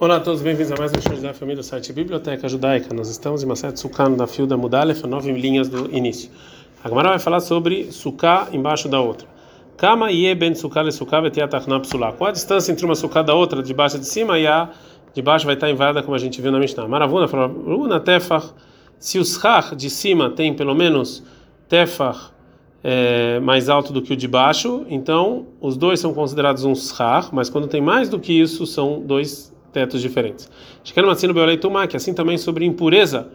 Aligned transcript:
Olá 0.00 0.18
a 0.18 0.20
todos, 0.20 0.40
bem-vindos 0.42 0.70
a 0.70 0.76
mais 0.76 0.92
um 0.92 1.00
show 1.00 1.20
da 1.20 1.34
família 1.34 1.56
do 1.56 1.62
site 1.64 1.92
Biblioteca 1.92 2.48
Judaica. 2.48 2.94
Nós 2.94 3.08
estamos 3.08 3.42
em 3.42 3.46
Maset 3.46 3.80
Sukkah 3.80 4.08
da 4.08 4.28
fio 4.28 4.46
da 4.46 4.56
Mudalef, 4.56 5.04
nove 5.04 5.32
linhas 5.32 5.68
do 5.68 5.92
início. 5.92 6.30
A 6.84 6.88
vai 6.88 7.18
falar 7.18 7.40
sobre 7.40 7.90
Sukkah 7.90 8.46
embaixo 8.52 8.88
da 8.88 9.00
outra. 9.00 9.26
Kama 9.76 10.12
ye 10.12 10.32
ben 10.36 10.54
Sukkah 10.54 10.84
le 10.84 10.92
Sukkah. 10.92 11.20
Qual 12.16 12.28
a 12.28 12.30
distância 12.30 12.70
entre 12.70 12.84
uma 12.84 12.94
Sukkah 12.94 13.24
da 13.24 13.34
outra, 13.34 13.60
de 13.60 13.74
baixo 13.74 13.98
de 13.98 14.06
cima, 14.06 14.38
e 14.38 14.46
a 14.46 14.70
de 15.12 15.20
baixo 15.20 15.44
vai 15.44 15.56
estar 15.56 15.68
inválida, 15.68 16.00
como 16.00 16.14
a 16.14 16.18
gente 16.18 16.40
viu 16.40 16.52
na 16.52 16.60
Mishnah. 16.60 16.86
Maravuna 16.86 17.26
falou, 17.26 17.48
Runa 17.48 18.00
se 19.00 19.18
o 19.18 19.24
schach 19.24 19.74
de 19.74 19.90
cima 19.90 20.30
tem 20.30 20.54
pelo 20.54 20.76
menos 20.76 21.24
tefach 21.68 22.30
é, 22.84 23.40
mais 23.40 23.68
alto 23.68 23.92
do 23.92 24.00
que 24.00 24.12
o 24.12 24.16
de 24.16 24.28
baixo, 24.28 24.86
então 24.88 25.48
os 25.60 25.76
dois 25.76 25.98
são 25.98 26.14
considerados 26.14 26.64
um 26.64 26.76
schach, 26.76 27.30
mas 27.32 27.50
quando 27.50 27.66
tem 27.66 27.80
mais 27.80 28.08
do 28.08 28.20
que 28.20 28.32
isso, 28.32 28.64
são 28.64 29.00
dois 29.00 29.57
tetos 29.72 30.00
diferentes. 30.00 30.50
Que 30.82 31.96
assim 31.96 32.14
também 32.14 32.38
sobre 32.38 32.64
impureza, 32.64 33.28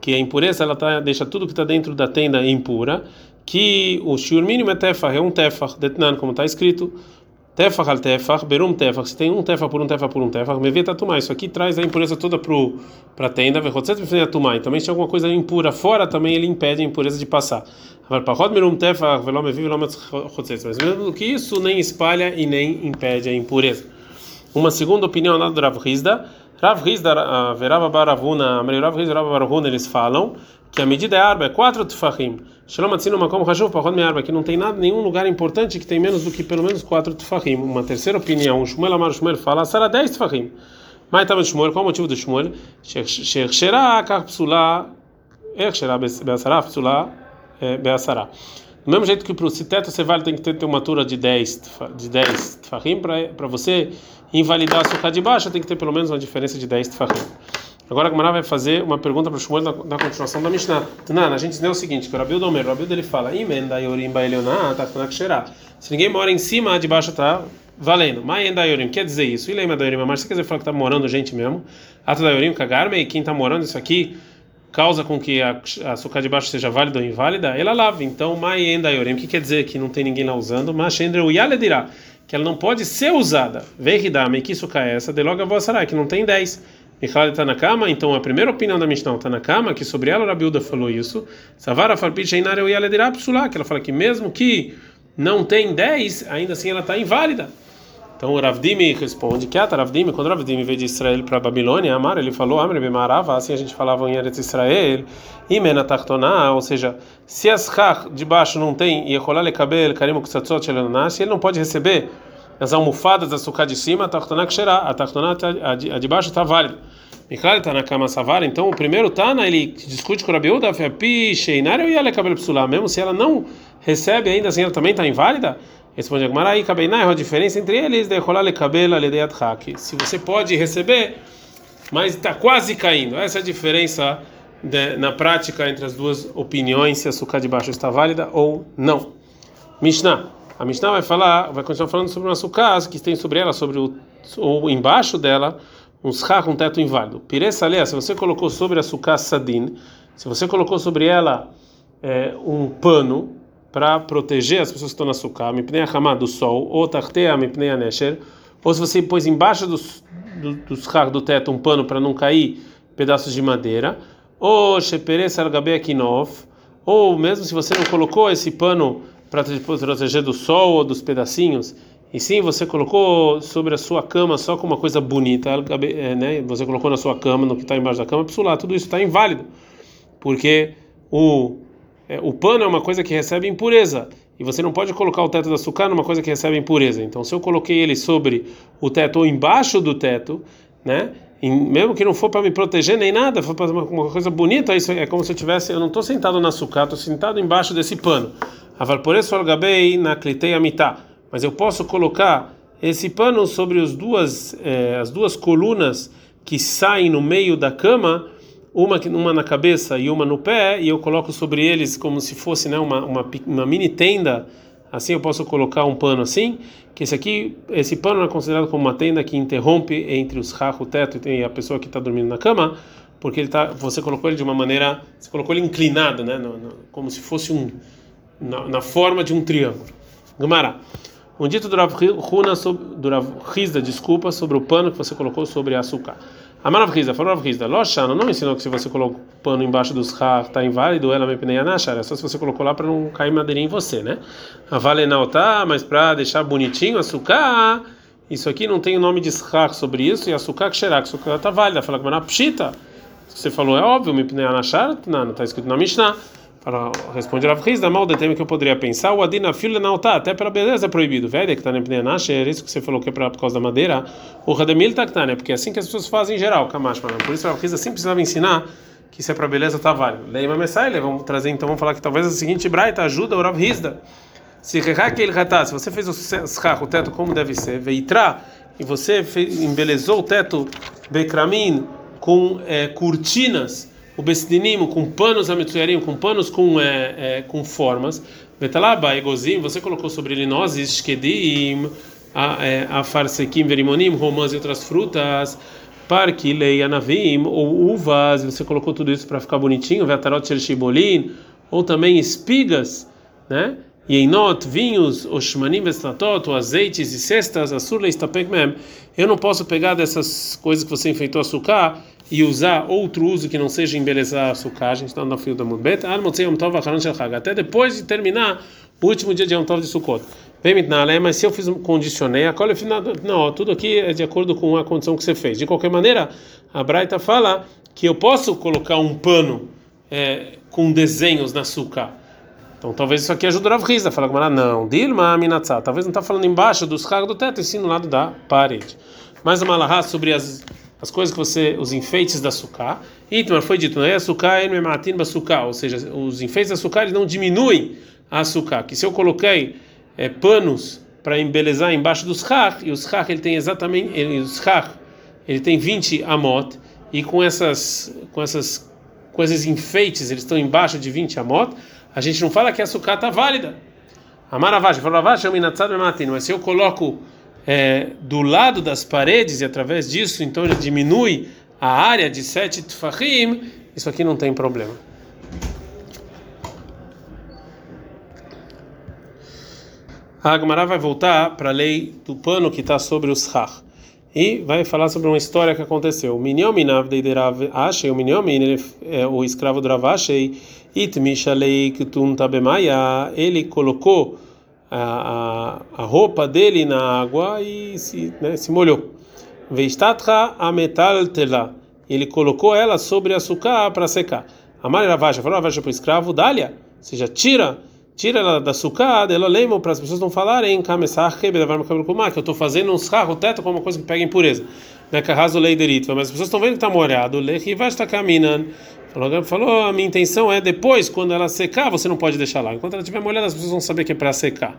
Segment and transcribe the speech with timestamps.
[0.00, 3.04] que a impureza ela tá, deixa tudo que está dentro da tenda impura,
[3.44, 6.92] que o shiur mínimo é tefach, é um tefach, detnan, como está escrito,
[7.56, 10.60] tefach al tefach, berum tefach, se tem um tefach por um tefach por um tefach,
[10.60, 14.56] me vê tatumá, isso aqui traz a impureza toda para a tenda, vechotzet me tatumá,
[14.56, 17.64] e também se alguma coisa impura fora, também ele impede a impureza de passar.
[18.08, 18.22] Mas
[20.78, 23.97] mesmo que isso, nem espalha e nem impede a impureza.
[24.54, 26.24] Uma segunda opinião lá do Rav Hizda,
[26.60, 30.36] Rav Hizda, Verava Baravuna, Rav Hizda, Rav Baravuna, eles falam
[30.72, 32.40] que a medida é arba, é quatro tefachim.
[32.66, 36.00] Shalom atzino makom hashuv me arba, que não tem nada, nenhum lugar importante que tem
[36.00, 37.56] menos do que pelo menos quatro tefachim.
[37.56, 40.50] Uma terceira opinião, Shmuel Amar Shmuel fala, será dez tefachim.
[41.10, 42.52] Mas estava Shmuel, qual o motivo do Shmuel?
[42.82, 44.86] Shechshera kach psula,
[45.56, 47.10] echshera be'asara psula
[47.82, 48.28] be'asara.
[48.88, 51.14] Do mesmo jeito que para o teto você vale tem que ter uma altura de
[51.14, 51.60] 10
[51.94, 52.98] de 10 tfahim
[53.36, 53.90] para você
[54.32, 57.20] invalidar a suca de baixo tem que ter pelo menos uma diferença de 10 tfahim.
[57.90, 60.86] Agora a Gamara vai fazer uma pergunta para o Shmuel na, continuação da Mishnah.
[61.04, 63.30] Tanan, a gente lê o seguinte, que o Rabiu Domer, o Rabiu dele fala,
[64.74, 65.14] tachtanak
[65.78, 67.42] Se ninguém mora em cima, de baixo está
[67.76, 68.24] valendo.
[68.24, 69.50] Maenda yorim, quer dizer isso?
[69.50, 71.62] E lema da yorim, mas você quer dizer falar que está morando gente mesmo?
[72.06, 74.16] Ata da yorim, cagarme, quem está morando isso aqui
[74.72, 78.04] causa com que a açúcar de baixo seja válida ou inválida, ela lava.
[78.04, 80.74] Então, o que quer dizer que não tem ninguém lá usando?
[82.26, 83.64] Que ela não pode ser usada.
[83.78, 86.62] Veridame, que isso é essa, de logo a vossará, que não tem 10.
[87.00, 90.10] Michal está na cama, então a primeira opinião da Mishnah está na cama, que sobre
[90.10, 91.26] ela a Rabiuda falou isso.
[91.56, 94.74] Savara farpit sheinar o yale dirá psulá, que ela fala que mesmo que
[95.16, 97.50] não tem 10, ainda assim ela está inválida.
[98.18, 101.94] Então o Ravdimi responde que a Ravdimi, quando o Ravdimi veio de Israel para Babilônia,
[101.94, 105.04] Amar, ele falou, Amre Bemarava, assim a gente falava em Eretz Israel,
[105.48, 110.14] Imena Tartoná, ou seja, se as Chach de baixo não tem, e Echolale Kabel, Karim
[110.14, 112.10] Kutsatzot Shelenash, ele não pode receber
[112.58, 116.42] as almofadas da sucá de cima, a Tartoná Ksherá, a Tartoná, a de baixo está
[116.42, 116.76] válida.
[117.30, 121.36] Michal está na cama Savara, então o primeiro Tana, ele discute com o Rabiuda, Pi,
[121.36, 123.44] Sheinar, e ela Kabel Psulá, mesmo se ela não
[123.80, 125.58] recebe, ainda assim ela também está inválida?
[125.98, 128.94] Responde a Gemara, é a diferença entre eles de rolar cabelo
[129.76, 131.18] Se você pode receber,
[131.90, 133.16] mas está quase caindo.
[133.16, 134.22] Essa é a diferença
[134.62, 138.64] de, na prática entre as duas opiniões, se a açúcar de baixo está válida ou
[138.76, 139.14] não.
[139.82, 140.26] Mishnah.
[140.56, 143.80] A Mishnah vai falar, vai continuar falando sobre uma açúcar que tem sobre ela, sobre
[143.80, 143.92] o,
[144.36, 145.58] ou embaixo dela,
[146.04, 147.18] um schach, um teto inválido.
[147.18, 149.74] Piressa se você colocou sobre a açúcar sadin,
[150.14, 151.50] se você colocou sobre ela
[152.00, 153.37] é, um pano,
[153.70, 157.74] para proteger as pessoas que estão na sukkah, mipnei hamá do sol, ou tartea mipnei
[157.76, 158.18] nesher,
[158.64, 160.02] ou se você pôs embaixo dos
[160.40, 162.60] do, do, do teto um pano para não cair
[162.96, 163.98] pedaços de madeira,
[164.38, 166.30] ou sheperes algabe akinov,
[166.84, 171.74] ou mesmo se você não colocou esse pano para proteger do sol ou dos pedacinhos,
[172.12, 176.40] e sim você colocou sobre a sua cama só com uma coisa bonita, é, né?
[176.42, 179.02] Você colocou na sua cama, no que está embaixo da cama, lá tudo isso está
[179.02, 179.44] inválido,
[180.18, 180.72] porque
[181.10, 181.58] o
[182.08, 184.08] é, o pano é uma coisa que recebe impureza
[184.40, 187.02] e você não pode colocar o teto da açúcar numa coisa que recebe impureza.
[187.02, 188.46] Então, se eu coloquei ele sobre
[188.80, 190.42] o teto ou embaixo do teto,
[190.84, 191.10] né?
[191.40, 194.74] E mesmo que não for para me proteger nem nada, for para uma coisa bonita,
[194.74, 197.74] isso é como se eu tivesse, eu não estou sentado na açúcar, estou sentado embaixo
[197.74, 198.32] desse pano.
[198.78, 200.98] Aval por isso algabei na cliteia mitá.
[201.30, 206.10] Mas eu posso colocar esse pano sobre as duas, eh, as duas colunas
[206.44, 208.26] que saem no meio da cama
[208.72, 212.34] uma, uma na cabeça e uma no pé, e eu coloco sobre eles como se
[212.34, 214.46] fosse né, uma, uma, uma mini tenda.
[214.90, 216.58] Assim eu posso colocar um pano assim,
[216.94, 220.82] que esse aqui, esse pano é considerado como uma tenda que interrompe entre os rachos,
[220.82, 222.76] o teto e a pessoa que está dormindo na cama,
[223.20, 226.56] porque ele tá, você colocou ele de uma maneira, você colocou ele inclinado, né, no,
[226.56, 227.70] no, como se fosse um
[228.40, 229.86] na, na, forma de um triângulo.
[230.38, 230.76] Gamara.
[231.38, 232.54] Um dito do Rav Huna,
[232.96, 236.16] do Rav Rizda, desculpa, sobre o pano que você colocou sobre açúcar.
[236.62, 240.12] Amarav Rizda, falou Rav Rizda, Loshana não ensinou que se você colocou pano embaixo dos
[240.20, 243.10] har está inválido, ela me pneia na é só se você colocou lá para não
[243.10, 244.18] cair madeirinha em você, né?
[244.68, 247.82] A valenal tá, mas para deixar bonitinho, açúcar,
[248.28, 251.36] isso aqui não tem o nome de har sobre isso, e açúcar que xerak, açúcar
[251.36, 252.72] está válida, fala que pshita,
[253.28, 254.62] você falou, é óbvio, me pneia na
[255.06, 256.16] não está escrito na Mishnah.
[256.60, 260.16] Fala, responde Rav Hizda, mal detém que eu poderia pensar, o Adina filha não tá,
[260.16, 261.28] até pela beleza é proibido.
[261.28, 263.60] Velho, que tá na Pneanash, é isso que você falou que é por causa da
[263.60, 264.04] madeira.
[264.44, 265.36] O Rademil tá que tá, né?
[265.36, 267.00] Porque é assim que as pessoas fazem em geral, Kamash.
[267.00, 268.66] Por isso Rav Hizda sempre precisava ensinar
[269.10, 270.24] que se é para beleza tá válido.
[270.30, 273.60] Leima Messaile, vamos trazer então, vamos falar que talvez a seguinte Braita ajuda o Rav
[273.60, 274.00] Hizda.
[274.60, 274.94] Se ele
[275.66, 278.40] se você fez o, teto como deve ser, veitra,
[278.78, 280.68] e você fez, embelezou o teto
[281.08, 281.86] Bekramin
[282.20, 288.20] com é, cortinas o Besdinim com panos ametsuyarim, com panos com, é, é, com formas.
[288.58, 291.88] Betalaba, egozim, você colocou sobre ele nozes, shkedim,
[292.60, 295.56] é, a farsekim, verimonim, romãs e outras frutas.
[296.08, 301.30] Parque, lei, anavim, ou uvas, você colocou tudo isso para ficar bonitinho, vetarot shibolin,
[301.70, 303.08] ou também espigas,
[303.48, 303.76] né?
[304.08, 308.74] E em not, vinhos, oshmanim vestatot, azeites e cestas, assur leistapek mem.
[309.16, 311.98] Eu não posso pegar dessas coisas que você enfeitou açúcar
[312.30, 315.64] e usar outro uso que não seja embelezar açúcar, a gente está no fio da
[315.64, 316.04] Mudbet,
[317.36, 318.64] até depois de terminar
[319.00, 320.22] o último dia de Yom Tov de Sukkot.
[321.22, 322.72] Mas se eu fiz condicionei, a cola
[323.22, 325.58] não, tudo aqui é de acordo com a condição que você fez.
[325.58, 326.30] De qualquer maneira,
[326.72, 329.68] a Braita fala que eu posso colocar um pano
[330.10, 332.12] é, com desenhos na açúcar.
[332.78, 334.10] Então talvez isso aqui ajude o Rav Rizda.
[334.10, 335.82] Fala com não, Dilma Aminatzah.
[335.82, 338.96] Talvez não está falando embaixo dos carros do teto, e sim no lado da parede.
[339.42, 340.64] Mais uma alahá sobre as
[341.00, 343.00] as coisas que você, os enfeites da sucá.
[343.30, 347.96] Itmar foi dito, não é açúcar, ou seja, os enfeites da sucá não diminuem
[348.30, 348.82] a açúcar.
[348.82, 349.76] Que se eu coloquei
[350.16, 354.60] é, panos para embelezar embaixo dos char, e os char ele tem exatamente, ele, os
[354.60, 354.98] char,
[355.46, 356.78] ele tem 20 amot,
[357.12, 358.90] e com essas, com essas,
[359.32, 361.76] com esses enfeites eles estão embaixo de 20 amot,
[362.14, 363.76] a gente não fala que a açúcar está válida.
[364.50, 365.02] A maravagem,
[366.30, 367.18] mas se eu coloco
[367.66, 371.48] é, do lado das paredes e através disso, então ele diminui
[371.80, 374.94] a área de sete tfahim, isso aqui não tem problema.
[380.42, 383.82] A Agmará vai voltar para a lei do pano que está sobre os chach
[384.34, 386.36] e vai falar sobre uma história que aconteceu.
[386.36, 390.60] O Minyomin Avdeiderav Ashei, o Minyomin, é o escravo do Ravashei,
[390.94, 394.38] Itmishalei Ktun Tabemaya, ele colocou
[394.90, 399.14] a, a, a roupa dele na água e se, né, se molhou.
[399.70, 400.54] Veistatra.
[402.08, 404.46] Ele colocou ela sobre açúcar para secar.
[404.82, 407.78] A Maria Ravaja falou Ravaja para o escravo, Dália, ou seja, tira,
[408.16, 412.92] tira ela da açúcar, ela lembra para as pessoas não falarem, que eu estou fazendo
[412.92, 414.64] um sarro, teto com uma coisa que pega impureza.
[415.10, 415.22] Né,
[416.14, 417.40] mas as pessoas estão vendo que está molhado,
[417.94, 418.68] está caminhando.
[419.44, 422.74] Falou, a minha intenção é depois, quando ela secar, você não pode deixar lá.
[422.74, 424.78] Enquanto ela estiver molhada, as pessoas vão saber que é para secar.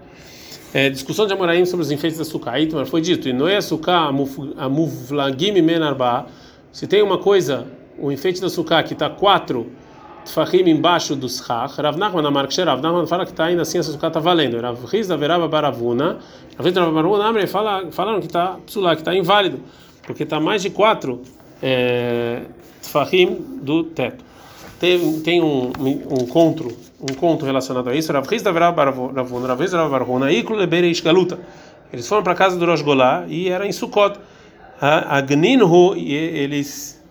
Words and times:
É, 0.72 0.88
discussão 0.90 1.26
de 1.26 1.34
Amoraim 1.34 1.66
sobre 1.66 1.84
os 1.84 1.92
enfeites 1.92 2.20
da 2.20 2.22
açúcar. 2.22 2.54
mas 2.74 2.90
foi 2.90 3.02
dito, 3.02 3.28
e 3.28 3.34
não 3.34 3.48
é 3.48 3.58
açúcar, 3.58 4.12
a 4.58 4.70
muvlagim 4.70 5.60
menarba. 5.62 6.28
Se 6.72 6.86
tem 6.86 7.02
uma 7.02 7.18
coisa, 7.18 7.66
o 7.98 8.12
enfeite 8.12 8.40
da 8.40 8.48
açúcar 8.48 8.84
que 8.84 8.94
está 8.94 9.10
quatro 9.10 9.72
tfahim 10.26 10.70
embaixo 10.70 11.16
dos 11.16 11.40
chach, 11.40 11.76
Rav 11.82 11.98
Nachman 11.98 12.28
Amar 12.28 12.48
Rav 12.48 12.82
Nachman 12.82 13.08
fala 13.08 13.26
que 13.26 13.32
está 13.32 13.46
ainda 13.46 13.64
assim, 13.64 13.80
essa 13.80 13.90
açúcar 13.90 14.08
está 14.08 14.20
valendo. 14.20 14.62
Rav 14.62 14.86
Rizda 14.86 15.18
Verava 15.18 15.48
Baravuna, 15.48 16.20
Rav 16.56 16.66
Rizda 16.66 16.86
Baravuna, 16.86 17.48
falaram 17.92 18.20
que 18.20 18.28
está 18.28 18.60
psulá, 18.64 18.96
que 18.96 19.02
está 19.02 19.16
inválido, 19.16 19.60
porque 20.04 20.22
está 20.22 20.40
mais 20.40 20.62
de 20.62 20.70
quatro 20.70 21.24
é, 21.62 22.42
tfahim 22.82 23.60
do 23.62 23.84
teto. 23.84 24.24
Tem, 24.80 25.20
tem 25.22 25.42
um, 25.42 25.72
um 25.78 26.26
conto 26.28 26.74
um 27.02 27.14
conto 27.14 27.46
relacionado 27.46 27.90
a 27.90 27.96
isso. 27.96 28.12
Rav 28.12 28.28
Hizda 28.34 28.52
Rav 28.52 28.76
Baravon, 28.76 29.12
Rav 29.14 29.64
Hizda 29.64 29.78
Rav 29.78 29.90
Barvona, 29.90 30.32
Iklu 30.32 30.56
Lebereish 30.58 31.02
Galuta. 31.02 31.40
Eles 31.92 32.08
foram 32.08 32.24
para 32.24 32.34
a 32.34 32.36
casa 32.36 32.58
do 32.58 32.66
Rosh 32.66 32.82
Golá 32.82 33.26
e 33.28 33.50
era 33.50 33.66
em 33.66 33.72
Sukkot. 33.72 34.20
Agninhu, 34.82 35.96
e 35.98 36.14
eles 36.14 37.04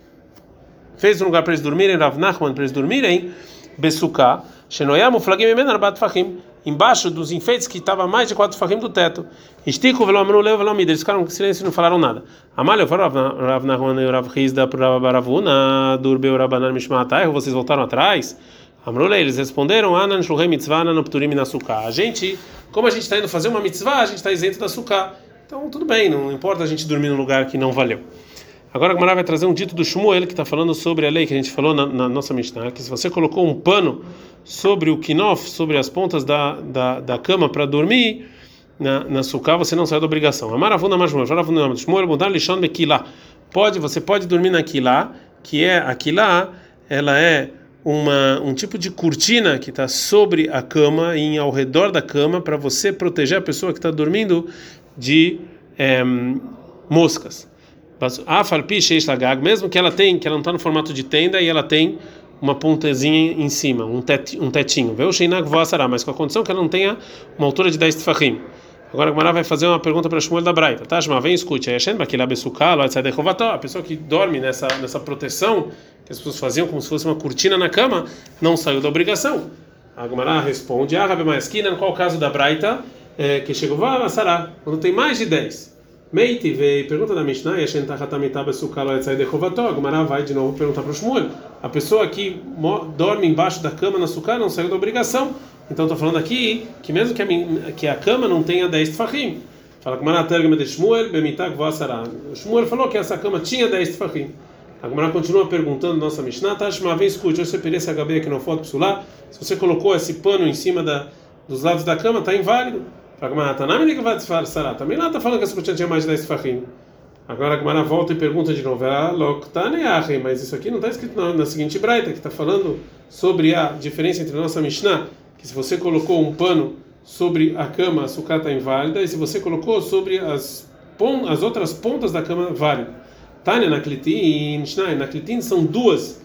fez 0.97 1.21
um 1.21 1.25
lugar 1.25 1.43
para 1.43 1.53
eles 1.53 1.61
dormirem, 1.61 1.97
Rav 1.97 2.17
Nachman, 2.17 2.53
para 2.53 2.63
eles 2.63 2.71
dormirem, 2.71 3.31
Besuká, 3.77 4.43
Shenoyam, 4.67 5.19
Flagim 5.19 5.45
Emen 5.45 5.67
Arbat 5.67 5.99
Fahim 5.99 6.39
embaixo 6.65 7.09
dos 7.09 7.31
enfeites 7.31 7.67
que 7.67 7.77
estava 7.77 8.07
mais 8.07 8.27
de 8.27 8.35
quatro 8.35 8.57
farrim 8.57 8.77
do 8.77 8.89
teto. 8.89 9.25
Estico 9.65 10.05
velomenu 10.05 10.41
leu 10.41 10.57
velomida. 10.57 10.91
Eles 10.91 11.01
ficaram 11.01 11.21
em 11.21 11.27
silêncio 11.27 11.63
e 11.63 11.65
não 11.65 11.71
falaram 11.71 11.97
nada. 11.97 12.23
Amalha, 12.55 12.85
Rav 12.85 13.65
Nahman 13.65 14.01
e 14.01 14.11
Rav 14.11 14.27
Rizda 14.27 14.65
Rav 14.65 14.99
Baravuna, 15.01 15.97
Durbeu 15.97 16.37
Rabanan 16.37 16.71
Mishmatai, 16.71 17.27
vocês 17.27 17.53
voltaram 17.53 17.83
atrás? 17.83 18.37
Amrule, 18.85 19.17
eles 19.17 19.37
responderam: 19.37 19.95
Anan 19.95 20.21
Shulhei 20.21 20.47
Mitzvah 20.47 20.81
Anan 20.81 21.03
Pturim 21.03 21.33
Nasuká. 21.35 21.79
A 21.79 21.91
gente, 21.91 22.39
como 22.71 22.87
a 22.87 22.89
gente 22.89 23.03
está 23.03 23.17
indo 23.17 23.27
fazer 23.27 23.49
uma 23.49 23.59
mitzvah, 23.59 24.01
a 24.01 24.05
gente 24.05 24.17
está 24.17 24.31
isento 24.31 24.59
da 24.59 24.69
suká. 24.69 25.13
Então 25.45 25.69
tudo 25.69 25.85
bem, 25.85 26.09
não 26.09 26.31
importa 26.31 26.63
a 26.63 26.67
gente 26.67 26.87
dormir 26.87 27.09
num 27.09 27.17
lugar 27.17 27.47
que 27.47 27.57
não 27.57 27.71
valeu. 27.71 27.99
Agora 28.71 28.93
a 28.93 28.95
Gemara 28.95 29.15
vai 29.15 29.23
trazer 29.23 29.47
um 29.47 29.53
dito 29.53 29.73
do 29.73 29.83
Shmuel 29.83 30.27
que 30.27 30.33
está 30.33 30.45
falando 30.45 30.75
sobre 30.75 31.07
a 31.07 31.09
lei 31.09 31.25
que 31.25 31.33
a 31.33 31.37
gente 31.37 31.49
falou 31.49 31.73
na, 31.73 31.87
na 31.87 32.07
nossa 32.07 32.35
Mishnah, 32.35 32.69
que 32.69 32.83
se 32.83 32.89
você 32.89 33.09
colocou 33.09 33.47
um 33.47 33.59
pano 33.59 34.05
sobre 34.43 34.91
o 34.91 34.99
kinof, 34.99 35.49
sobre 35.49 35.75
as 35.75 35.89
pontas 35.89 36.23
da, 36.23 36.53
da, 36.61 36.99
da 36.99 37.17
cama 37.17 37.49
para 37.49 37.65
dormir 37.65 38.27
na, 38.79 39.03
na 39.05 39.23
suká, 39.23 39.57
você 39.57 39.75
não 39.75 39.87
sai 39.87 39.99
da 39.99 40.05
obrigação. 40.05 40.53
Amaravuna 40.53 40.95
Mashmuel, 40.97 41.25
Jaravuna 41.25 41.75
Shmuel, 41.75 42.05
Mudar 42.07 42.29
Lishon 42.29 42.59
Bekilá. 42.59 43.05
Pode, 43.51 43.79
você 43.79 43.99
pode 43.99 44.27
dormir 44.27 44.51
naquilá, 44.51 45.15
que 45.41 45.63
é 45.63 45.79
aquilá, 45.79 46.53
ela 46.87 47.19
é 47.19 47.49
uma, 47.83 48.39
um 48.39 48.53
tipo 48.53 48.77
de 48.77 48.91
cortina 48.91 49.57
que 49.57 49.71
está 49.71 49.87
sobre 49.87 50.47
a 50.47 50.61
cama 50.61 51.17
e 51.17 51.39
ao 51.39 51.49
redor 51.49 51.91
da 51.91 52.03
cama 52.03 52.39
para 52.39 52.55
você 52.55 52.93
proteger 52.93 53.39
a 53.39 53.41
pessoa 53.41 53.73
que 53.73 53.79
está 53.79 53.89
dormindo 53.89 54.47
de 54.95 55.39
é, 55.75 56.03
moscas 56.87 57.49
mesmo 59.41 59.69
que 59.69 59.77
ela 59.77 59.91
tem, 59.91 60.17
que 60.17 60.27
ela 60.27 60.35
não 60.35 60.41
está 60.41 60.53
no 60.53 60.59
formato 60.59 60.93
de 60.93 61.03
tenda 61.03 61.41
e 61.41 61.47
ela 61.47 61.63
tem 61.63 61.99
uma 62.41 62.55
pontezinha 62.55 63.33
em 63.33 63.49
cima, 63.49 63.85
um, 63.85 64.01
tet, 64.01 64.39
um 64.39 64.49
tetinho. 64.49 64.95
Voassará, 65.43 65.87
mas 65.87 66.03
com 66.03 66.11
a 66.11 66.13
condição 66.13 66.43
que 66.43 66.51
ela 66.51 66.61
não 66.61 66.69
tenha 66.69 66.97
uma 67.37 67.45
altura 67.45 67.69
de 67.69 67.77
10 67.77 67.95
tefahim. 67.95 68.41
Agora 68.91 69.29
a 69.29 69.31
vai 69.31 69.43
fazer 69.43 69.67
uma 69.67 69.79
pergunta 69.79 70.09
para 70.09 70.19
Shmuel 70.19 70.43
da 70.43 70.51
Braita. 70.51 70.83
Tá, 70.83 70.99
Shmuel, 70.99 71.21
vem 71.21 71.33
escute. 71.33 71.69
A 71.69 73.57
pessoa 73.57 73.83
que 73.83 73.95
dorme 73.95 74.39
nessa, 74.39 74.67
nessa 74.79 74.99
proteção 74.99 75.67
que 76.05 76.11
as 76.11 76.17
pessoas 76.17 76.39
faziam 76.39 76.67
como 76.67 76.81
se 76.81 76.89
fosse 76.89 77.05
uma 77.05 77.13
cortina 77.13 77.55
na 77.55 77.69
cama, 77.69 78.05
não 78.41 78.57
saiu 78.57 78.81
da 78.81 78.89
obrigação. 78.89 79.51
A 79.95 80.07
Gemara 80.07 80.39
responde, 80.39 80.95
ah, 80.95 81.05
Rabi 81.05 81.23
Maesquina, 81.23 81.75
qual 81.75 81.91
o 81.91 81.93
caso 81.93 82.17
da 82.17 82.29
Braita? 82.29 82.79
É, 83.15 83.41
que 83.41 83.53
chegou, 83.53 83.77
vá, 83.77 84.07
Sará, 84.09 84.53
quando 84.63 84.79
tem 84.79 84.91
mais 84.91 85.19
de 85.19 85.25
10. 85.25 85.77
Meiti 86.11 86.51
veio, 86.53 86.87
pergunta 86.87 87.13
da 87.13 87.23
Mishnah, 87.23 87.59
Yashen 87.59 87.85
Tachatamita 87.85 88.51
Sukalo 88.51 88.93
Etzai 88.93 89.15
Dechovato, 89.15 89.61
Agmará 89.61 90.01
vai 90.03 90.23
de 90.23 90.33
novo 90.33 90.57
perguntar 90.57 90.81
para 90.81 90.89
o 90.89 90.93
Shmuel. 90.93 91.29
A 91.61 91.69
pessoa 91.69 92.07
que 92.07 92.41
dorme 92.97 93.27
embaixo 93.27 93.61
da 93.61 93.69
cama 93.69 93.99
na 93.99 94.07
Sukkah 94.07 94.39
não 94.39 94.49
saiu 94.49 94.69
da 94.69 94.75
obrigação. 94.75 95.35
Então 95.69 95.85
estou 95.85 95.95
falando 95.95 96.17
aqui 96.17 96.65
que 96.81 96.91
mesmo 96.91 97.13
que 97.13 97.21
a, 97.21 97.27
que 97.73 97.87
a 97.87 97.95
cama 97.95 98.27
não 98.27 98.41
tenha 98.41 98.67
10 98.67 98.89
tfahim. 98.89 99.43
Fala 99.81 99.97
que 99.97 100.03
Maratergama 100.03 100.57
de 100.57 100.65
Shmuel, 100.65 101.11
Bemitag 101.11 101.55
Vossará. 101.55 102.03
Shmuel 102.33 102.65
falou 102.65 102.89
que 102.89 102.97
essa 102.97 103.15
cama 103.15 103.39
tinha 103.39 103.67
10 103.67 103.95
tfahim. 103.95 104.31
A 104.81 104.89
Gemara 104.89 105.11
continua 105.11 105.45
perguntando 105.45 105.97
nossa 105.97 106.23
Mishnah, 106.23 106.55
Tashma, 106.55 106.95
vem 106.95 107.07
escute, 107.07 107.45
você 107.45 107.59
perece 107.59 107.89
a 107.89 107.93
gabeia 107.93 108.21
que 108.21 108.29
não 108.29 108.39
foto 108.39 108.61
psulá, 108.61 109.03
se 109.29 109.43
você 109.43 109.57
colocou 109.57 109.93
esse 109.93 110.15
pano 110.15 110.47
em 110.47 110.53
cima 110.53 110.81
da, 110.81 111.07
dos 111.49 111.63
lados 111.63 111.83
da 111.83 111.97
cama, 111.97 112.19
está 112.19 112.33
inválido. 112.33 112.81
Também 114.77 114.97
lá 114.97 115.07
está 115.07 115.19
falando 115.19 115.39
que 115.39 115.43
essa 115.43 115.53
cortina 115.53 115.75
tinha 115.75 115.87
mais 115.87 116.03
de 116.03 116.09
10 116.09 116.25
tfahim. 116.25 116.63
Agora 117.27 117.55
a 117.55 117.57
Gemara 117.57 117.83
volta 117.83 118.13
e 118.13 118.15
pergunta 118.15 118.53
de 118.53 118.63
novo, 118.63 118.83
mas 120.23 120.41
isso 120.41 120.55
aqui 120.55 120.71
não 120.71 120.77
está 120.77 120.89
escrito 120.89 121.15
na, 121.15 121.33
na 121.33 121.45
seguinte 121.45 121.77
braita, 121.77 122.11
que 122.11 122.17
está 122.17 122.29
falando 122.31 122.79
sobre 123.09 123.53
a 123.53 123.67
diferença 123.73 124.21
entre 124.21 124.35
a 124.35 124.41
nossa 124.41 124.59
Mishnah, 124.61 125.07
que 125.37 125.47
se 125.47 125.53
você 125.53 125.77
colocou 125.77 126.21
um 126.21 126.33
pano 126.33 126.77
sobre 127.03 127.55
a 127.57 127.67
cama, 127.67 128.05
a 128.05 128.07
sucata 128.07 128.51
inválida, 128.51 129.01
e 129.01 129.07
se 129.07 129.15
você 129.15 129.39
colocou 129.39 129.81
sobre 129.81 130.17
as, 130.17 130.67
as 131.27 131.43
outras 131.43 131.71
pontas 131.71 132.11
da 132.11 132.21
cama, 132.21 132.51
válida. 132.51 132.95
Tânia 133.43 133.69
na 133.69 133.79
Klitin, 133.79 134.63
na 134.97 135.07
Klitin 135.07 135.41
são 135.41 135.63
duas, 135.63 136.21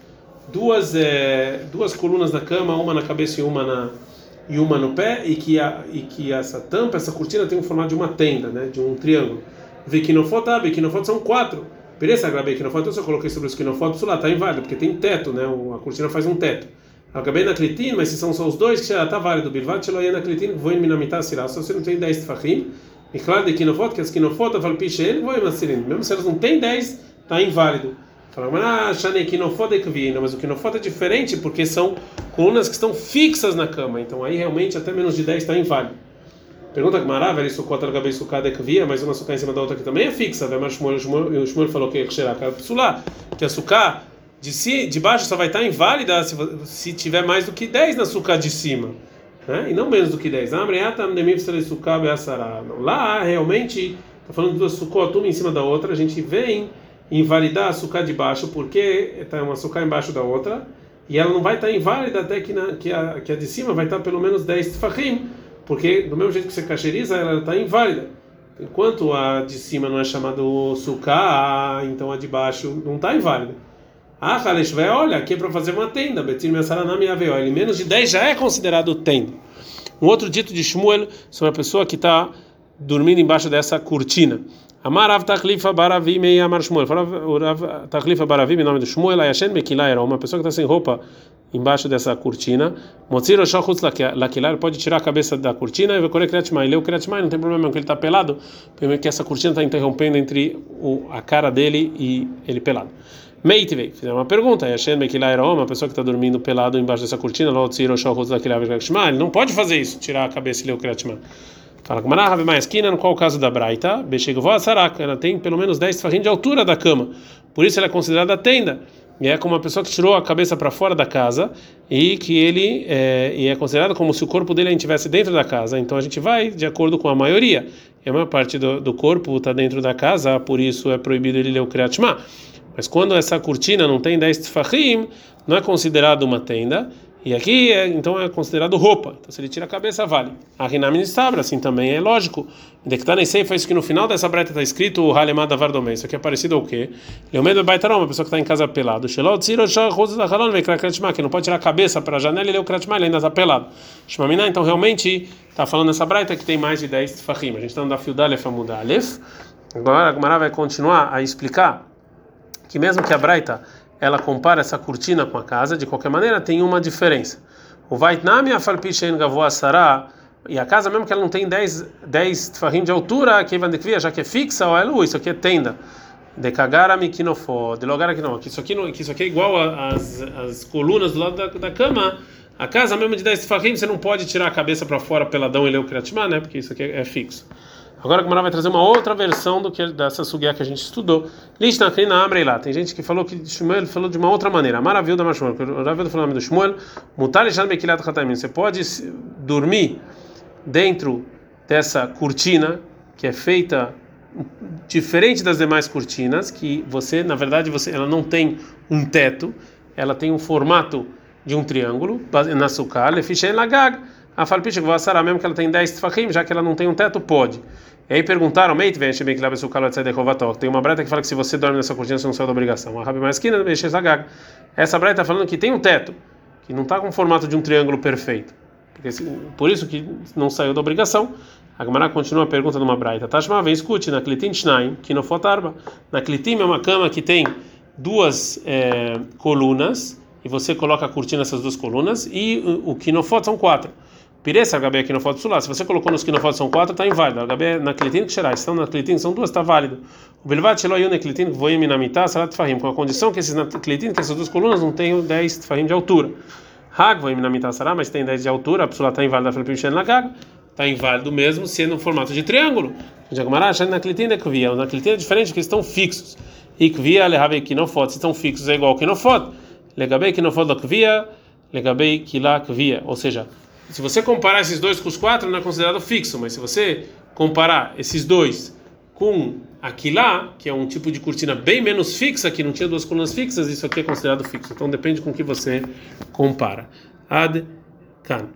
duas, 0.51 0.95
é, 0.95 1.65
duas 1.71 1.95
colunas 1.95 2.31
na 2.31 2.41
cama, 2.41 2.75
uma 2.75 2.93
na 2.93 3.01
cabeça 3.01 3.41
e 3.41 3.43
uma 3.43 3.63
na 3.63 3.89
e 4.49 4.59
uma 4.59 4.77
no 4.77 4.93
pé, 4.93 5.23
e 5.25 5.35
que 5.35 5.59
a, 5.59 5.83
e 5.91 6.01
que 6.01 6.31
essa 6.31 6.59
tampa, 6.59 6.97
essa 6.97 7.11
cortina 7.11 7.45
tem 7.45 7.57
o 7.57 7.63
formato 7.63 7.89
de 7.89 7.95
uma 7.95 8.09
tenda, 8.09 8.49
né, 8.49 8.69
de 8.71 8.79
um 8.79 8.95
triângulo. 8.95 9.41
Vikinofot, 9.87 10.49
ah, 10.49 10.59
Vikinofot 10.59 11.05
são 11.05 11.19
quatro. 11.19 11.65
Beleza, 11.99 12.27
então 12.27 12.91
se 12.91 12.99
eu 12.99 13.03
coloquei 13.03 13.29
sobre 13.29 13.47
os 13.47 13.53
Vikinofot, 13.53 13.95
isso 13.95 14.05
lá 14.05 14.15
está 14.15 14.29
inválido, 14.29 14.61
porque 14.61 14.75
tem 14.75 14.95
teto, 14.97 15.31
né, 15.31 15.43
a 15.45 15.77
cortina 15.79 16.09
faz 16.09 16.25
um 16.25 16.35
teto. 16.35 16.67
Acabei 17.13 17.45
na 17.45 17.53
Klitin, 17.53 17.93
mas 17.93 18.09
se 18.09 18.17
são 18.17 18.33
só 18.33 18.45
os 18.45 18.57
dois, 18.57 18.81
que 18.81 18.87
já 18.87 19.05
está 19.05 19.17
válido. 19.17 19.49
Bilvat, 19.49 19.85
Sheloia 19.85 20.11
na 20.11 20.19
Klitin, 20.19 20.51
vou 20.51 20.73
em 20.73 20.79
Minamitar 20.81 21.23
Sirá, 21.23 21.47
só 21.47 21.61
você 21.61 21.71
não 21.71 21.81
tem 21.81 21.97
10 21.97 22.25
tfachim. 22.25 22.71
E 23.13 23.19
claro, 23.19 23.45
de 23.45 23.53
Kinofot, 23.53 23.95
que 23.95 24.01
as 24.01 24.09
Kinofot, 24.09 24.53
eu 24.53 24.61
falo, 24.61 24.75
piche 24.75 25.01
ele, 25.01 25.21
vou 25.21 25.33
em 25.33 25.41
Mesmo 25.41 26.03
se 26.03 26.11
elas 26.11 26.25
não 26.25 26.35
têm 26.35 26.59
10, 26.59 26.99
está 27.23 27.41
inválido. 27.41 27.95
Fala, 28.31 28.51
mas 28.51 28.61
ah, 28.65 28.93
Shane 28.93 29.23
Kinofot 29.23 29.73
é 29.73 29.79
Kvina, 29.79 30.19
mas 30.19 30.33
o 30.33 30.37
Kinofot 30.37 30.75
é 30.75 30.79
diferente 30.81 31.37
porque 31.37 31.65
são 31.65 31.95
colunas 32.35 32.67
que 32.67 32.75
estão 32.75 32.93
fixas 32.93 33.55
na 33.55 33.67
cama, 33.67 34.01
então 34.01 34.23
aí 34.23 34.35
realmente 34.35 34.77
até 34.77 34.91
menos 34.91 35.15
de 35.15 35.23
10 35.23 35.43
está 35.43 35.57
inválido. 35.57 35.95
Pergunta 36.73 36.99
que 36.99 37.05
maravilha, 37.05 37.47
isso 37.47 37.63
contra 37.63 37.87
a 37.87 38.11
sucada 38.11 38.51
que 38.51 38.61
via, 38.61 38.85
mas 38.85 39.01
uma 39.01 39.13
sucá 39.13 39.33
em 39.33 39.37
cima 39.37 39.53
da 39.53 39.61
outra 39.61 39.77
que 39.77 39.83
também 39.83 40.07
é 40.07 40.11
fixa. 40.11 40.45
Mas 40.59 40.77
o 40.81 41.45
Shmuel 41.45 41.69
falou 41.69 41.89
que 41.89 41.99
que 43.37 43.45
a 43.45 43.49
sucá 43.49 44.03
de, 44.41 44.51
si, 44.51 44.85
de 44.85 44.99
baixo 44.99 45.25
só 45.25 45.37
vai 45.37 45.47
estar 45.47 45.63
inválida 45.63 46.21
se, 46.25 46.35
se 46.65 46.91
tiver 46.91 47.25
mais 47.25 47.45
do 47.45 47.53
que 47.53 47.65
10 47.65 47.95
na 47.95 48.05
sucá 48.05 48.35
de 48.35 48.49
cima. 48.49 48.89
Né? 49.47 49.67
E 49.71 49.73
não 49.73 49.89
menos 49.89 50.09
do 50.09 50.17
que 50.17 50.29
10. 50.29 50.53
Ah, 50.53 50.67
Lá 52.79 53.23
realmente 53.23 53.97
está 54.21 54.33
falando 54.33 54.51
de 54.51 54.59
duas 54.59 54.73
sucot, 54.73 55.17
uma 55.17 55.27
em 55.27 55.31
cima 55.31 55.53
da 55.53 55.63
outra, 55.63 55.93
a 55.93 55.95
gente 55.95 56.19
vem 56.19 56.69
invalidar 57.09 57.69
a 57.69 57.73
sucá 57.73 58.01
de 58.01 58.11
baixo, 58.11 58.49
porque 58.49 59.13
está 59.21 59.41
uma 59.41 59.55
sucá 59.55 59.81
embaixo 59.81 60.11
da 60.11 60.21
outra, 60.21 60.67
e 61.07 61.17
ela 61.17 61.31
não 61.31 61.41
vai 61.41 61.55
estar 61.55 61.71
inválida 61.71 62.21
até 62.21 62.41
que, 62.41 62.53
na, 62.53 62.73
que, 62.73 62.91
a, 62.91 63.21
que 63.21 63.31
a 63.31 63.35
de 63.35 63.45
cima 63.45 63.73
vai 63.73 63.85
estar 63.85 63.99
pelo 63.99 64.19
menos 64.19 64.43
10 64.43 64.77
tfahim, 64.77 65.29
porque 65.65 66.03
do 66.03 66.17
mesmo 66.17 66.31
jeito 66.31 66.47
que 66.47 66.53
você 66.53 66.63
cacheriza, 66.63 67.15
ela 67.15 67.39
está 67.39 67.55
inválida. 67.55 68.07
Enquanto 68.59 69.11
a 69.11 69.41
de 69.41 69.55
cima 69.55 69.89
não 69.89 69.99
é 69.99 70.03
chamada 70.03 70.41
sucá, 70.75 71.81
então 71.83 72.11
a 72.11 72.17
de 72.17 72.27
baixo 72.27 72.81
não 72.85 72.95
está 72.95 73.13
inválida. 73.13 73.53
Ah, 74.19 74.37
vai 74.37 74.89
olha, 74.89 75.17
aqui 75.17 75.33
é 75.33 75.37
para 75.37 75.51
fazer 75.51 75.71
uma 75.71 75.87
tenda. 75.87 76.23
Betir 76.23 76.51
Mesaranami 76.51 77.05
Ele 77.05 77.51
menos 77.51 77.77
de 77.77 77.83
10 77.83 78.09
já 78.09 78.23
é 78.23 78.33
considerado 78.33 78.95
tenda. 78.95 79.33
Um 80.01 80.07
outro 80.07 80.29
dito 80.29 80.53
de 80.53 80.63
Shmuel 80.63 81.07
sobre 81.29 81.49
a 81.49 81.53
pessoa 81.53 81.85
que 81.85 81.95
está 81.95 82.29
dormindo 82.79 83.19
embaixo 83.19 83.49
dessa 83.49 83.77
cortina. 83.77 84.39
Amar 84.85 85.09
Rav 85.09 85.23
Tachlifa 85.23 85.73
Baravim 85.73 86.23
e 86.23 86.39
Amar 86.39 86.61
Shmuel. 86.61 86.85
Rav 86.85 87.87
Tachlifa 87.89 88.23
Baravim, 88.23 88.59
em 88.59 88.63
nome 88.63 88.77
do 88.77 88.85
Shmuel, 88.85 89.19
Ayashen 89.19 89.49
Mekilá 89.49 89.87
era 89.87 89.99
uma 89.99 90.19
pessoa 90.19 90.39
que 90.39 90.47
está 90.47 90.55
sem 90.55 90.63
roupa 90.63 90.99
embaixo 91.51 91.89
dessa 91.89 92.15
cortina. 92.15 92.75
Motzir 93.09 93.39
o 93.39 93.45
Shachutz 93.47 93.81
Lakilar 93.81 94.57
pode 94.57 94.77
tirar 94.77 94.97
a 94.97 94.99
cabeça 94.99 95.35
da 95.35 95.55
cortina 95.55 95.95
e 95.95 96.01
vai 96.01 96.07
colher 96.07 96.29
Kriatmai. 96.29 96.67
Leu 96.67 96.83
Kriatmai, 96.83 97.23
não 97.23 97.29
tem 97.29 97.39
problema, 97.39 97.63
porque 97.63 97.79
ele 97.79 97.83
está 97.83 97.95
pelado, 97.95 98.37
porque 98.75 99.07
essa 99.07 99.23
cortina 99.23 99.53
está 99.53 99.63
interrompendo 99.63 100.19
entre 100.19 100.55
o, 100.79 101.07
a 101.09 101.19
cara 101.19 101.49
dele 101.49 101.91
e 101.97 102.27
ele 102.47 102.59
pelado. 102.59 102.89
Meitvei, 103.43 103.89
fizeram 103.89 104.17
uma 104.17 104.25
pergunta, 104.25 104.67
Yashen 104.67 104.97
Mekilá 104.97 105.31
era 105.31 105.43
uma 105.43 105.65
pessoa 105.65 105.89
que 105.89 105.93
está 105.93 106.03
dormindo 106.03 106.39
pelado 106.39 106.77
embaixo 106.77 107.01
dessa 107.01 107.17
cortina, 107.17 107.51
Motzir 107.51 107.89
o 107.89 107.97
Shachutz 107.97 108.29
Lakilar 108.29 108.61
ele 108.61 109.17
não 109.17 109.31
pode 109.31 109.51
fazer 109.51 109.81
isso, 109.81 109.97
tirar 109.97 110.25
a 110.25 110.29
cabeça 110.29 110.63
e 110.63 110.67
ler 110.67 110.73
o 110.73 110.77
Kriatmai. 110.77 111.17
Fala 111.85 112.01
mais 112.43 112.65
esquina, 112.65 112.97
qual 112.97 113.13
o 113.13 113.15
caso 113.15 113.39
da 113.39 113.51
Braita? 113.51 114.03
Ela 114.97 115.15
tem 115.15 115.37
pelo 115.37 115.55
menos 115.55 115.77
10 115.77 116.01
farrim 116.01 116.19
de 116.19 116.27
altura 116.27 116.65
da 116.65 116.75
cama, 116.75 117.11
por 117.53 117.63
isso 117.63 117.79
ela 117.79 117.85
é 117.85 117.89
considerada 117.89 118.35
tenda. 118.35 118.79
E 119.21 119.27
é 119.27 119.37
como 119.37 119.53
uma 119.53 119.61
pessoa 119.61 119.85
que 119.85 119.91
tirou 119.91 120.15
a 120.15 120.21
cabeça 120.21 120.57
para 120.57 120.71
fora 120.71 120.95
da 120.95 121.05
casa 121.05 121.51
e 121.87 122.17
que 122.17 122.39
ele 122.39 122.85
é, 122.89 123.33
e 123.37 123.47
é 123.47 123.55
considerado 123.55 123.93
como 123.93 124.13
se 124.15 124.23
o 124.23 124.27
corpo 124.27 124.53
dele 124.55 124.73
estivesse 124.73 125.07
dentro 125.07 125.31
da 125.31 125.43
casa. 125.43 125.77
Então 125.77 125.95
a 125.95 126.01
gente 126.01 126.19
vai 126.19 126.49
de 126.49 126.65
acordo 126.65 126.97
com 126.97 127.07
a 127.07 127.13
maioria. 127.13 127.67
E 128.03 128.09
a 128.09 128.11
maior 128.11 128.25
parte 128.25 128.57
do, 128.57 128.81
do 128.81 128.93
corpo 128.93 129.37
está 129.37 129.53
dentro 129.53 129.79
da 129.79 129.93
casa, 129.93 130.39
por 130.39 130.59
isso 130.59 130.91
é 130.91 130.97
proibido 130.97 131.37
ele 131.37 131.51
ler 131.51 131.61
o 131.61 131.67
Kriyat 131.67 132.01
Mas 132.75 132.87
quando 132.87 133.13
essa 133.13 133.39
cortina 133.39 133.87
não 133.87 133.99
tem 133.99 134.17
10 134.17 134.39
tfahim, 134.39 135.07
não 135.47 135.55
é 135.55 135.61
considerado 135.61 136.23
uma 136.23 136.39
tenda 136.39 136.89
e 137.25 137.33
aqui, 137.33 137.71
é, 137.71 137.87
então, 137.87 138.21
é 138.21 138.29
considerado 138.29 138.77
roupa. 138.77 139.15
Então, 139.19 139.31
se 139.31 139.41
ele 139.41 139.49
tira 139.49 139.65
a 139.65 139.67
cabeça, 139.67 140.05
vale. 140.05 140.31
A 140.59 140.67
Rinam 140.67 140.91
Nistabra, 140.91 141.41
assim 141.41 141.59
também 141.59 141.95
é 141.95 141.99
lógico. 141.99 142.45
Dectanem 142.85 143.25
Seifa, 143.25 143.55
isso 143.55 143.67
que 143.67 143.73
no 143.73 143.81
final 143.81 144.07
dessa 144.07 144.29
breta 144.29 144.51
está 144.51 144.61
escrito 144.61 145.03
o 145.03 145.11
Halemada 145.11 145.57
Vardomé. 145.57 145.93
Isso 145.93 146.05
aqui 146.05 146.15
é 146.15 146.19
parecido 146.19 146.53
ao 146.53 146.61
quê? 146.61 146.91
Leomedo 147.33 147.63
Baitarão, 147.63 147.97
uma 147.97 148.07
pessoa 148.07 148.23
que 148.23 148.27
está 148.27 148.39
em 148.39 148.43
casa 148.43 148.67
pelado. 148.67 149.09
Shelot 149.09 149.43
Ziro 149.43 149.67
Shah 149.67 149.89
Rosa 149.89 150.15
da 150.15 150.25
Halon, 150.25 150.51
que 151.15 151.21
não 151.23 151.29
pode 151.31 151.45
tirar 151.45 151.55
a 151.55 151.59
cabeça 151.59 151.99
para 151.99 152.17
a 152.17 152.19
janela 152.19 152.47
e 152.47 152.51
ler 152.51 152.59
o 152.59 152.63
Kratma, 152.63 152.95
ele 152.95 153.05
ainda 153.05 153.17
está 153.17 153.31
pelado. 153.31 153.69
Shmamina, 154.07 154.47
então, 154.47 154.61
realmente, 154.61 155.27
está 155.49 155.65
falando 155.65 155.87
nessa 155.87 156.05
breta 156.05 156.35
que 156.35 156.45
tem 156.45 156.59
mais 156.59 156.79
de 156.79 156.87
10 156.87 157.21
Fahim. 157.21 157.57
A 157.57 157.59
gente 157.59 157.65
está 157.65 157.81
no 157.81 157.89
da 157.89 157.97
Fiudalef 157.97 158.45
Amudalef. 158.45 159.17
Agora, 159.73 160.09
a 160.09 160.11
Gumara 160.11 160.37
vai 160.37 160.51
continuar 160.51 161.09
a 161.11 161.23
explicar 161.23 161.89
que 162.69 162.77
mesmo 162.77 163.01
que 163.01 163.11
a 163.11 163.17
Braita 163.17 163.63
ela 163.99 164.19
compara 164.19 164.61
essa 164.61 164.77
cortina 164.77 165.25
com 165.25 165.37
a 165.37 165.43
casa, 165.43 165.77
de 165.77 165.85
qualquer 165.85 166.09
maneira 166.09 166.41
tem 166.41 166.61
uma 166.61 166.81
diferença. 166.81 167.39
O 167.89 167.97
Vaitnami 167.97 168.51
Afalpishen 168.51 169.17
Gavoa 169.17 169.49
Sarah, 169.49 170.09
e 170.47 170.59
a 170.59 170.65
casa, 170.65 170.89
mesmo 170.89 171.05
que 171.05 171.13
ela 171.13 171.21
não 171.21 171.29
tem 171.29 171.47
10, 171.47 171.85
10 172.05 172.49
tfarrim 172.49 172.83
de 172.83 172.91
altura, 172.91 173.43
que 173.43 173.57
vai 173.57 173.69
já 173.99 174.11
que 174.11 174.21
é 174.21 174.23
fixa, 174.23 174.67
ou 174.67 174.77
é 174.77 175.03
isso 175.03 175.17
aqui 175.17 175.29
é 175.29 175.33
tenda. 175.33 175.75
De 176.37 176.51
cagarami 176.51 177.09
kinofó, 177.09 177.75
de 177.75 177.85
lugar 177.85 178.09
aqui 178.09 178.21
não, 178.21 178.37
que 178.37 178.49
isso 178.49 178.59
aqui, 178.59 178.75
não, 178.75 178.91
que 178.91 179.01
isso 179.01 179.11
aqui 179.11 179.23
é 179.23 179.27
igual 179.27 179.57
às 179.57 180.21
as 180.21 180.63
colunas 180.65 181.13
do 181.13 181.19
lado 181.19 181.35
da, 181.35 181.47
da 181.47 181.71
cama. 181.71 182.19
A 182.59 182.67
casa 182.67 182.95
mesmo 182.95 183.15
de 183.15 183.23
10 183.23 183.45
tfarrim, 183.45 183.75
você 183.75 183.85
não 183.85 183.97
pode 183.97 184.25
tirar 184.25 184.47
a 184.47 184.51
cabeça 184.51 184.85
para 184.85 184.99
fora 184.99 185.25
peladão 185.25 185.67
e 185.67 185.71
ler 185.71 185.77
o 185.79 185.85
Kriatma, 185.85 186.27
né? 186.27 186.39
Porque 186.39 186.57
isso 186.57 186.73
aqui 186.73 186.83
é, 186.83 187.01
é 187.01 187.05
fixo. 187.05 187.45
Agora 188.03 188.21
a 188.21 188.23
Gemara 188.23 188.41
vai 188.43 188.51
trazer 188.51 188.69
uma 188.69 188.81
outra 188.81 189.15
versão 189.15 189.61
do 189.61 189.71
que 189.71 189.87
dessa 189.91 190.23
sugia 190.23 190.53
que 190.53 190.61
a 190.61 190.65
gente 190.65 190.81
estudou. 190.81 191.27
Lista 191.59 191.91
na 192.07 192.23
Amrei 192.23 192.43
lá. 192.43 192.59
Tem 192.59 192.71
gente 192.71 192.93
que 192.93 193.01
falou 193.01 193.25
que 193.25 193.45
Shmuel 193.45 193.87
falou 193.87 194.09
de 194.09 194.17
uma 194.17 194.29
outra 194.29 194.49
maneira. 194.49 194.79
Maravilha 194.81 195.17
da 195.17 195.23
Mashmuel. 195.23 195.55
O 195.55 195.83
Ravel 195.83 196.09
falou 196.09 196.27
do 196.27 196.39
Shmuel. 196.39 196.75
Mutar 197.17 197.45
Bekilat 197.67 198.07
Hatamin. 198.07 198.35
Você 198.35 198.47
pode 198.47 198.81
dormir 199.39 199.99
dentro 200.65 201.25
dessa 201.67 202.05
cortina 202.07 202.79
que 203.17 203.27
é 203.27 203.33
feita 203.33 203.93
diferente 204.87 205.43
das 205.43 205.57
demais 205.57 205.87
cortinas, 205.87 206.51
que 206.51 206.83
você, 206.87 207.23
na 207.23 207.35
verdade, 207.35 207.69
você, 207.69 207.91
ela 207.91 208.07
não 208.07 208.21
tem 208.21 208.57
um 208.89 209.05
teto, 209.05 209.53
ela 209.95 210.13
tem 210.13 210.31
um 210.31 210.39
formato 210.39 211.07
de 211.45 211.55
um 211.55 211.63
triângulo, 211.63 212.19
na 212.55 212.67
sukkah, 212.67 213.09
lefishen 213.09 213.53
lagag, 213.53 213.99
a 214.35 214.45
falpicha 214.45 214.81
que 214.81 214.87
vai 214.87 215.23
mesmo 215.23 215.39
que 215.39 215.45
ela 215.45 215.55
tem 215.55 215.69
10 215.69 215.91
tfachim, 215.91 216.31
já 216.31 216.43
que 216.43 216.51
ela 216.51 216.61
não 216.61 216.75
tem 216.75 216.87
um 216.87 216.93
teto, 216.93 217.19
pode. 217.19 217.61
E 218.09 218.13
aí 218.13 218.23
perguntaram, 218.23 218.75
Meit 218.75 218.99
vem 218.99 219.11
bem 219.23 219.35
que 219.35 219.41
leva 219.41 219.55
o 219.55 219.69
calor 219.69 219.89
de 219.89 220.03
Tem 220.59 220.69
uma 220.69 220.81
breta 220.81 221.03
que 221.03 221.09
fala 221.09 221.21
que 221.21 221.27
se 221.27 221.33
você 221.33 221.57
dorme 221.57 221.77
nessa 221.77 221.95
cortina 221.95 222.19
você 222.19 222.27
não 222.27 222.33
sai 222.33 222.45
da 222.45 222.51
obrigação. 222.51 222.99
A 222.99 223.03
Rabi 223.03 223.19
Maskina 223.19 223.63
Essa 224.77 224.99
breta 224.99 225.21
está 225.21 225.25
falando 225.25 225.47
que 225.47 225.57
tem 225.57 225.73
um 225.73 225.79
teto, 225.79 226.13
que 226.67 226.73
não 226.73 226.83
está 226.83 226.99
com 226.99 227.07
o 227.07 227.11
formato 227.11 227.47
de 227.47 227.55
um 227.55 227.61
triângulo 227.61 227.97
perfeito. 227.97 228.53
Por 229.57 229.69
isso 229.69 229.87
que 229.87 230.07
não 230.35 230.49
saiu 230.49 230.73
da 230.73 230.79
obrigação. 230.79 231.33
A 231.77 231.83
Gemara 231.83 232.09
continua 232.09 232.43
a 232.43 232.47
pergunta 232.47 232.77
de 232.77 232.83
uma 232.83 232.95
braita. 232.95 233.27
Tashma, 233.27 233.61
vem 233.61 233.73
escute, 233.73 234.09
na 234.09 234.21
Klitin 234.21 234.53
Shnaim, 234.53 234.95
que 235.01 235.13
não 235.13 235.21
fotarba. 235.21 235.75
Na 236.11 236.21
Klitim 236.21 236.59
é 236.59 236.63
uma 236.63 236.79
cama 236.79 237.09
que 237.09 237.21
tem 237.21 237.45
duas 237.97 238.61
é, 238.65 239.19
colunas, 239.37 240.21
e 240.43 240.47
você 240.47 240.73
coloca 240.73 241.05
a 241.05 241.09
cortina 241.09 241.39
nessas 241.39 241.61
duas 241.61 241.75
colunas, 241.75 242.29
e 242.31 242.63
o, 242.65 242.91
o 242.91 242.95
Kinofot 242.95 243.43
são 243.43 243.57
quatro. 243.57 243.91
Piressa, 244.45 244.79
HB 244.79 244.99
aqui 244.99 245.11
no 245.11 245.19
foto 245.19 245.39
sulá. 245.39 245.59
Se 245.59 245.67
você 245.67 245.83
colocou 245.83 246.11
nos 246.11 246.23
que 246.23 246.31
no 246.31 246.39
foto 246.39 246.55
são 246.55 246.69
quatro, 246.69 246.91
está 246.91 247.03
inválido. 247.03 247.47
HB 247.47 247.79
na 247.81 247.95
clitin 247.95 248.25
que 248.25 248.31
será. 248.31 248.53
Estão 248.53 248.75
na 248.75 248.85
clitin 248.85 249.17
são 249.17 249.33
duas, 249.33 249.49
está 249.49 249.63
válido. 249.63 250.01
O 250.43 250.47
belvat 250.47 250.79
shelo 250.79 250.99
yune 250.99 251.17
clitin 251.17 251.49
voim 251.49 251.79
minamita 251.79 252.27
salat 252.27 252.53
fahim. 252.53 252.77
Com 252.77 252.87
a 252.89 252.93
condição 252.93 253.31
que 253.31 253.39
esses 253.39 253.55
clitin, 253.81 254.13
que 254.13 254.19
essas 254.19 254.35
duas 254.35 254.47
colunas 254.47 254.81
não 254.81 254.91
tenham 254.91 255.21
10 255.21 255.65
fahim 255.65 255.87
de 255.87 255.93
altura. 255.93 256.29
Hag 256.95 257.21
voim 257.21 257.33
minamita 257.33 257.71
sará, 257.71 257.95
mas 257.95 258.09
tem 258.09 258.23
10 258.23 258.43
de 258.43 258.47
altura. 258.47 258.83
A 258.83 258.87
pessoa 258.87 259.09
está 259.09 259.25
inválida. 259.25 259.51
Para 259.51 259.89
na 259.89 260.03
gaga. 260.03 260.31
Está 260.69 260.87
inválido 260.87 261.31
mesmo 261.31 261.65
se 261.65 261.81
é 261.81 261.87
no 261.87 261.97
formato 261.97 262.31
de 262.31 262.43
triângulo. 262.43 262.93
Jagmará, 263.31 263.71
na 263.89 263.99
clitin 263.99 264.25
é 264.25 264.37
kvia. 264.37 264.75
Na 264.75 264.85
clitin 264.85 265.09
é 265.09 265.15
diferente 265.15 265.47
porque 265.47 265.61
estão 265.61 265.81
fixos. 265.81 266.37
E 266.79 266.91
kvia 266.91 267.25
lehave 267.25 267.61
que 267.61 267.73
não 267.73 267.87
foto. 267.87 268.11
Se 268.11 268.19
estão 268.19 268.31
fixos 268.31 268.69
é 268.69 268.75
igual 268.75 268.95
que 268.95 269.07
não 269.07 269.15
foto. 269.15 269.55
Legabei 269.97 270.31
que 270.31 270.39
não 270.39 270.51
foto 270.51 270.67
da 270.67 270.75
kvia. 270.75 271.27
Legabei 271.73 272.19
que 272.19 272.37
lá 272.37 272.59
kvia. 272.59 273.01
Ou 273.05 273.15
seja, 273.15 273.47
se 273.89 274.01
você 274.01 274.21
comparar 274.21 274.61
esses 274.61 274.79
dois 274.79 274.99
com 274.99 275.09
os 275.09 275.17
quatro, 275.17 275.49
não 275.49 275.59
é 275.59 275.61
considerado 275.61 275.99
fixo, 276.01 276.39
mas 276.39 276.53
se 276.53 276.59
você 276.59 277.05
comparar 277.33 277.93
esses 277.97 278.25
dois 278.25 278.75
com 279.13 279.59
aquilá, 279.81 280.53
que 280.57 280.67
é 280.67 280.73
um 280.73 280.87
tipo 280.87 281.11
de 281.11 281.19
cortina 281.19 281.53
bem 281.53 281.81
menos 281.81 282.17
fixa, 282.17 282.49
que 282.49 282.63
não 282.63 282.71
tinha 282.71 282.89
duas 282.89 283.05
colunas 283.05 283.33
fixas, 283.33 283.67
isso 283.67 283.85
aqui 283.85 283.99
é 283.99 284.03
considerado 284.03 284.43
fixo. 284.43 284.73
Então 284.73 284.89
depende 284.89 285.21
com 285.21 285.31
que 285.31 285.43
você 285.43 285.83
compara. 286.31 286.89
Ad 287.29 287.65
can. 288.23 288.49